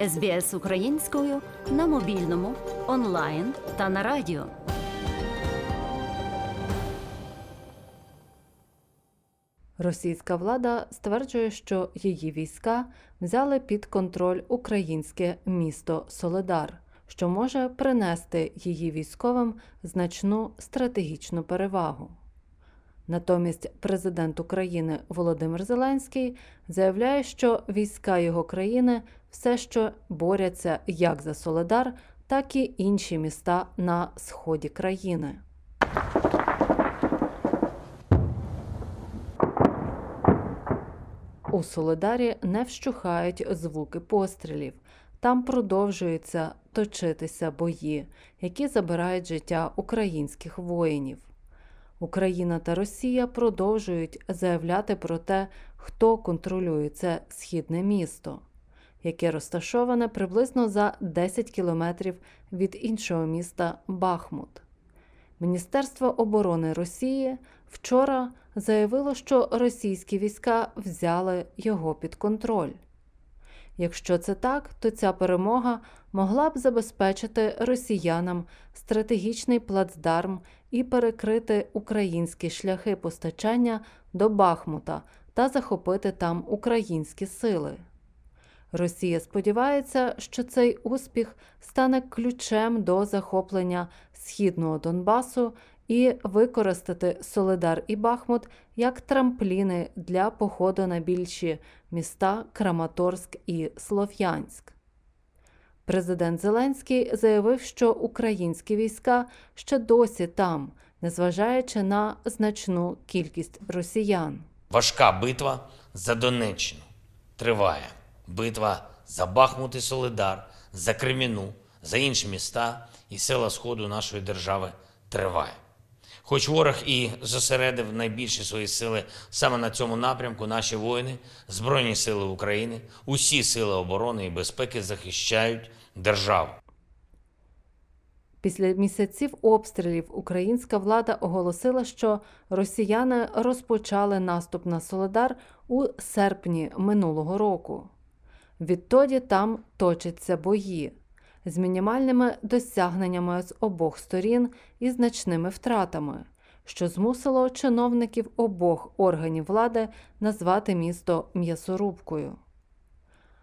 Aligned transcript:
СБС 0.00 0.54
українською 0.54 1.42
на 1.70 1.86
мобільному, 1.86 2.54
онлайн 2.86 3.54
та 3.76 3.88
на 3.88 4.02
радіо. 4.02 4.46
Російська 9.78 10.36
влада 10.36 10.86
стверджує, 10.90 11.50
що 11.50 11.90
її 11.94 12.32
війська 12.32 12.84
взяли 13.20 13.60
під 13.60 13.86
контроль 13.86 14.40
українське 14.48 15.36
місто 15.46 16.06
Соледар, 16.08 16.78
що 17.06 17.28
може 17.28 17.68
принести 17.68 18.52
її 18.56 18.90
військовим 18.90 19.54
значну 19.82 20.50
стратегічну 20.58 21.42
перевагу. 21.42 22.10
Натомість 23.08 23.70
президент 23.80 24.40
України 24.40 24.98
Володимир 25.08 25.64
Зеленський 25.64 26.36
заявляє, 26.68 27.22
що 27.22 27.62
війська 27.68 28.18
його 28.18 28.44
країни 28.44 29.02
все 29.36 29.56
ще 29.56 29.92
борються 30.08 30.78
як 30.86 31.22
за 31.22 31.34
Соледар, 31.34 31.94
так 32.26 32.56
і 32.56 32.74
інші 32.76 33.18
міста 33.18 33.66
на 33.76 34.10
сході 34.16 34.68
країни. 34.68 35.38
У 41.52 41.62
Соледарі 41.62 42.36
не 42.42 42.62
вщухають 42.62 43.46
звуки 43.50 44.00
пострілів. 44.00 44.72
Там 45.20 45.42
продовжуються 45.42 46.54
точитися 46.72 47.50
бої, 47.50 48.06
які 48.40 48.68
забирають 48.68 49.26
життя 49.26 49.70
українських 49.76 50.58
воїнів. 50.58 51.18
Україна 51.98 52.58
та 52.58 52.74
Росія 52.74 53.26
продовжують 53.26 54.24
заявляти 54.28 54.96
про 54.96 55.18
те, 55.18 55.48
хто 55.76 56.18
контролює 56.18 56.88
це 56.88 57.20
східне 57.28 57.82
місто, 57.82 58.40
яке 59.06 59.30
розташоване 59.30 60.08
приблизно 60.08 60.68
за 60.68 60.94
10 61.00 61.50
кілометрів 61.50 62.14
від 62.52 62.78
іншого 62.80 63.26
міста 63.26 63.78
Бахмут. 63.88 64.62
Міністерство 65.40 66.20
оборони 66.20 66.72
Росії 66.72 67.38
вчора 67.70 68.32
заявило, 68.56 69.14
що 69.14 69.48
російські 69.52 70.18
війська 70.18 70.68
взяли 70.76 71.46
його 71.56 71.94
під 71.94 72.14
контроль. 72.14 72.70
Якщо 73.78 74.18
це 74.18 74.34
так, 74.34 74.70
то 74.80 74.90
ця 74.90 75.12
перемога 75.12 75.80
могла 76.12 76.50
б 76.50 76.58
забезпечити 76.58 77.54
росіянам 77.58 78.44
стратегічний 78.74 79.60
плацдарм 79.60 80.40
і 80.70 80.84
перекрити 80.84 81.68
українські 81.72 82.50
шляхи 82.50 82.96
постачання 82.96 83.80
до 84.12 84.28
Бахмута 84.28 85.02
та 85.34 85.48
захопити 85.48 86.12
там 86.12 86.44
українські 86.46 87.26
сили. 87.26 87.76
Росія 88.76 89.20
сподівається, 89.20 90.14
що 90.18 90.44
цей 90.44 90.76
успіх 90.76 91.36
стане 91.60 92.00
ключем 92.00 92.82
до 92.82 93.04
захоплення 93.04 93.88
східного 94.12 94.78
Донбасу 94.78 95.52
і 95.88 96.14
використати 96.24 97.18
Солидар 97.22 97.82
і 97.86 97.96
Бахмут 97.96 98.48
як 98.76 99.00
трампліни 99.00 99.90
для 99.96 100.30
походу 100.30 100.86
на 100.86 101.00
більші 101.00 101.58
міста 101.90 102.44
Краматорськ 102.52 103.36
і 103.46 103.70
Слов'янськ. 103.76 104.72
Президент 105.84 106.40
Зеленський 106.40 107.16
заявив, 107.16 107.60
що 107.60 107.92
українські 107.92 108.76
війська 108.76 109.26
ще 109.54 109.78
досі 109.78 110.26
там, 110.26 110.72
незважаючи 111.00 111.82
на 111.82 112.16
значну 112.24 112.96
кількість 113.06 113.60
росіян. 113.68 114.38
Важка 114.70 115.12
битва 115.12 115.68
за 115.94 116.14
Донеччину 116.14 116.82
триває. 117.36 117.86
Битва 118.26 118.88
за 119.06 119.26
Бахмут 119.26 119.74
і 119.74 119.80
Солидар, 119.80 120.48
за 120.72 120.94
Креміну, 120.94 121.52
за 121.82 121.96
інші 121.96 122.28
міста 122.28 122.86
і 123.10 123.18
села 123.18 123.50
Сходу 123.50 123.88
нашої 123.88 124.22
держави 124.22 124.72
триває. 125.08 125.52
Хоч 126.22 126.48
ворог 126.48 126.74
і 126.86 127.10
зосередив 127.22 127.92
найбільші 127.92 128.44
свої 128.44 128.68
сили 128.68 129.04
саме 129.30 129.58
на 129.58 129.70
цьому 129.70 129.96
напрямку, 129.96 130.46
наші 130.46 130.76
воїни, 130.76 131.18
Збройні 131.48 131.96
сили 131.96 132.24
України, 132.24 132.80
усі 133.04 133.42
сили 133.42 133.74
оборони 133.74 134.26
і 134.26 134.30
безпеки 134.30 134.82
захищають 134.82 135.70
державу. 135.94 136.50
Після 138.40 138.66
місяців 138.66 139.34
обстрілів 139.42 140.04
українська 140.10 140.78
влада 140.78 141.14
оголосила, 141.14 141.84
що 141.84 142.20
росіяни 142.50 143.28
розпочали 143.34 144.20
наступ 144.20 144.66
на 144.66 144.80
Соледар 144.80 145.36
у 145.68 145.86
серпні 145.98 146.70
минулого 146.76 147.38
року. 147.38 147.88
Відтоді 148.60 149.20
там 149.20 149.58
точаться 149.76 150.36
бої 150.36 150.92
з 151.44 151.58
мінімальними 151.58 152.34
досягненнями 152.42 153.42
з 153.42 153.54
обох 153.60 153.98
сторін 153.98 154.48
і 154.78 154.90
значними 154.90 155.48
втратами, 155.48 156.24
що 156.64 156.88
змусило 156.88 157.50
чиновників 157.50 158.30
обох 158.36 158.92
органів 158.96 159.44
влади 159.44 159.88
назвати 160.20 160.74
місто 160.74 161.28
м'ясорубкою. 161.34 162.36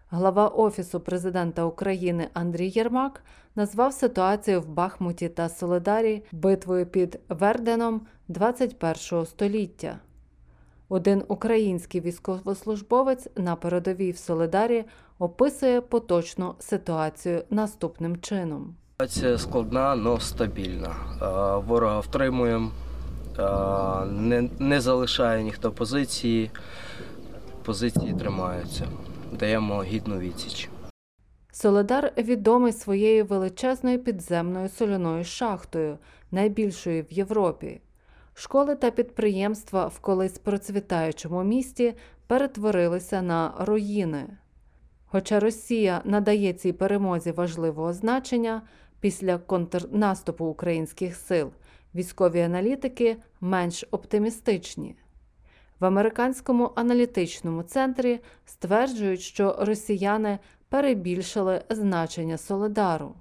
Глава 0.09 0.47
Офісу 0.47 0.99
президента 0.99 1.63
України 1.63 2.27
Андрій 2.33 2.69
Єрмак 2.69 3.23
назвав 3.55 3.93
ситуацію 3.93 4.61
в 4.61 4.67
Бахмуті 4.67 5.29
та 5.29 5.49
Солидарі 5.49 6.23
битвою 6.31 6.85
під 6.85 7.19
Верденом 7.29 8.07
21 8.27 9.25
століття. 9.25 9.99
Один 10.93 11.23
український 11.27 12.01
військовослужбовець 12.01 13.27
на 13.35 13.55
передовій 13.55 14.11
в 14.11 14.17
Солидарі 14.17 14.85
описує 15.19 15.81
поточну 15.81 16.55
ситуацію 16.59 17.43
наступним 17.49 18.17
чином. 18.17 18.75
Ситуація 18.91 19.37
складна, 19.37 19.79
але 19.79 20.19
стабільна. 20.19 20.95
Е, 21.21 21.65
Ворога 21.67 21.99
втримуємо, 21.99 22.71
е, 23.39 24.05
не, 24.05 24.49
не 24.59 24.81
залишає 24.81 25.43
ніхто 25.43 25.71
позиції, 25.71 26.51
позиції 27.63 28.13
тримаються, 28.19 28.87
даємо 29.39 29.83
гідну 29.83 30.17
відсіч. 30.17 30.69
Соледар 31.51 32.13
відомий 32.17 32.73
своєю 32.73 33.25
величезною 33.25 33.99
підземною 33.99 34.69
соляною 34.69 35.23
шахтою, 35.23 35.97
найбільшою 36.31 37.03
в 37.03 37.13
Європі. 37.13 37.81
Школи 38.33 38.75
та 38.75 38.91
підприємства 38.91 39.87
в 39.87 39.99
колись 39.99 40.37
процвітаючому 40.37 41.43
місті 41.43 41.93
перетворилися 42.27 43.21
на 43.21 43.53
руїни. 43.59 44.37
Хоча 45.05 45.39
Росія 45.39 46.01
надає 46.05 46.53
цій 46.53 46.73
перемозі 46.73 47.31
важливого 47.31 47.93
значення 47.93 48.61
після 48.99 49.37
контрнаступу 49.37 50.45
українських 50.45 51.15
сил, 51.15 51.51
військові 51.95 52.41
аналітики 52.41 53.17
менш 53.41 53.85
оптимістичні. 53.91 54.95
В 55.79 55.85
американському 55.85 56.71
аналітичному 56.75 57.63
центрі 57.63 58.19
стверджують, 58.45 59.21
що 59.21 59.55
росіяни 59.59 60.39
перебільшили 60.69 61.63
значення 61.69 62.37
Солидару. 62.37 63.15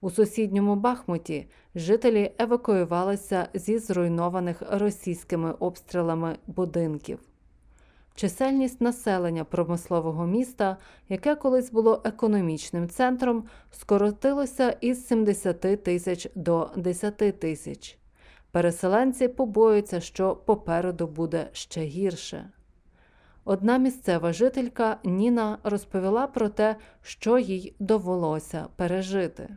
У 0.00 0.10
сусідньому 0.10 0.76
Бахмуті 0.76 1.46
жителі 1.74 2.32
евакуювалися 2.38 3.48
зі 3.54 3.78
зруйнованих 3.78 4.62
російськими 4.70 5.52
обстрілами 5.52 6.36
будинків. 6.46 7.18
Чисельність 8.14 8.80
населення 8.80 9.44
промислового 9.44 10.26
міста, 10.26 10.76
яке 11.08 11.34
колись 11.34 11.72
було 11.72 12.02
економічним 12.04 12.88
центром, 12.88 13.44
скоротилося 13.70 14.70
із 14.80 15.06
70 15.06 15.82
тисяч 15.84 16.28
до 16.34 16.70
10 16.76 17.16
тисяч. 17.16 17.98
Переселенці 18.50 19.28
побоюються, 19.28 20.00
що 20.00 20.36
попереду 20.36 21.06
буде 21.06 21.48
ще 21.52 21.80
гірше. 21.80 22.50
Одна 23.44 23.78
місцева 23.78 24.32
жителька 24.32 24.98
Ніна 25.04 25.58
розповіла 25.64 26.26
про 26.26 26.48
те, 26.48 26.76
що 27.02 27.38
їй 27.38 27.74
довелося 27.78 28.66
пережити. 28.76 29.48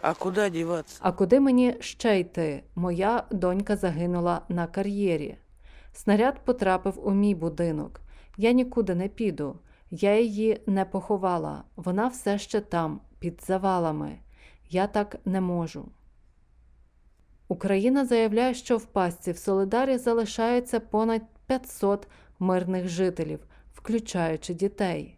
А 0.00 0.14
куда 0.14 0.50
деваться? 0.50 0.98
А 1.00 1.12
куди 1.12 1.40
мені 1.40 1.76
ще 1.80 2.20
йти? 2.20 2.62
Моя 2.74 3.24
донька 3.30 3.76
загинула 3.76 4.40
на 4.48 4.66
кар'єрі. 4.66 5.38
Снаряд 5.92 6.44
потрапив 6.44 7.08
у 7.08 7.10
мій 7.10 7.34
будинок. 7.34 8.00
Я 8.36 8.52
нікуди 8.52 8.94
не 8.94 9.08
піду. 9.08 9.58
Я 9.90 10.20
її 10.20 10.60
не 10.66 10.84
поховала. 10.84 11.64
Вона 11.76 12.08
все 12.08 12.38
ще 12.38 12.60
там, 12.60 13.00
під 13.18 13.42
завалами. 13.46 14.18
Я 14.70 14.86
так 14.86 15.16
не 15.24 15.40
можу. 15.40 15.88
Україна 17.48 18.04
заявляє, 18.06 18.54
що 18.54 18.76
в 18.76 18.84
пастці 18.86 19.32
в 19.32 19.38
Солидарі 19.38 19.98
залишається 19.98 20.80
понад 20.80 21.22
500 21.46 22.08
мирних 22.38 22.88
жителів, 22.88 23.40
включаючи 23.74 24.54
дітей. 24.54 25.15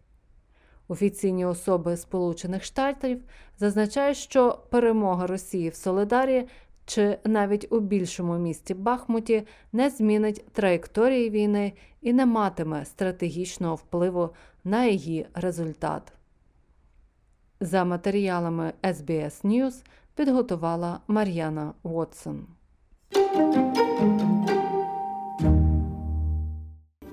Офіційні 0.91 1.45
особи 1.45 1.97
Сполучених 1.97 2.63
Штатів 2.63 3.21
зазначають, 3.59 4.17
що 4.17 4.59
перемога 4.69 5.27
Росії 5.27 5.69
в 5.69 5.75
Солидарі 5.75 6.47
чи 6.85 7.17
навіть 7.25 7.67
у 7.71 7.79
більшому 7.79 8.37
місті 8.37 8.73
Бахмуті 8.73 9.43
не 9.73 9.89
змінить 9.89 10.45
траєкторії 10.51 11.29
війни 11.29 11.73
і 12.01 12.13
не 12.13 12.25
матиме 12.25 12.85
стратегічного 12.85 13.75
впливу 13.75 14.29
на 14.63 14.85
її 14.85 15.27
результат. 15.33 16.13
За 17.59 17.85
матеріалами 17.85 18.73
SBS 18.83 19.45
News 19.45 19.83
підготувала 20.15 20.99
Мар'яна 21.07 21.73
Вотсон. 21.83 22.47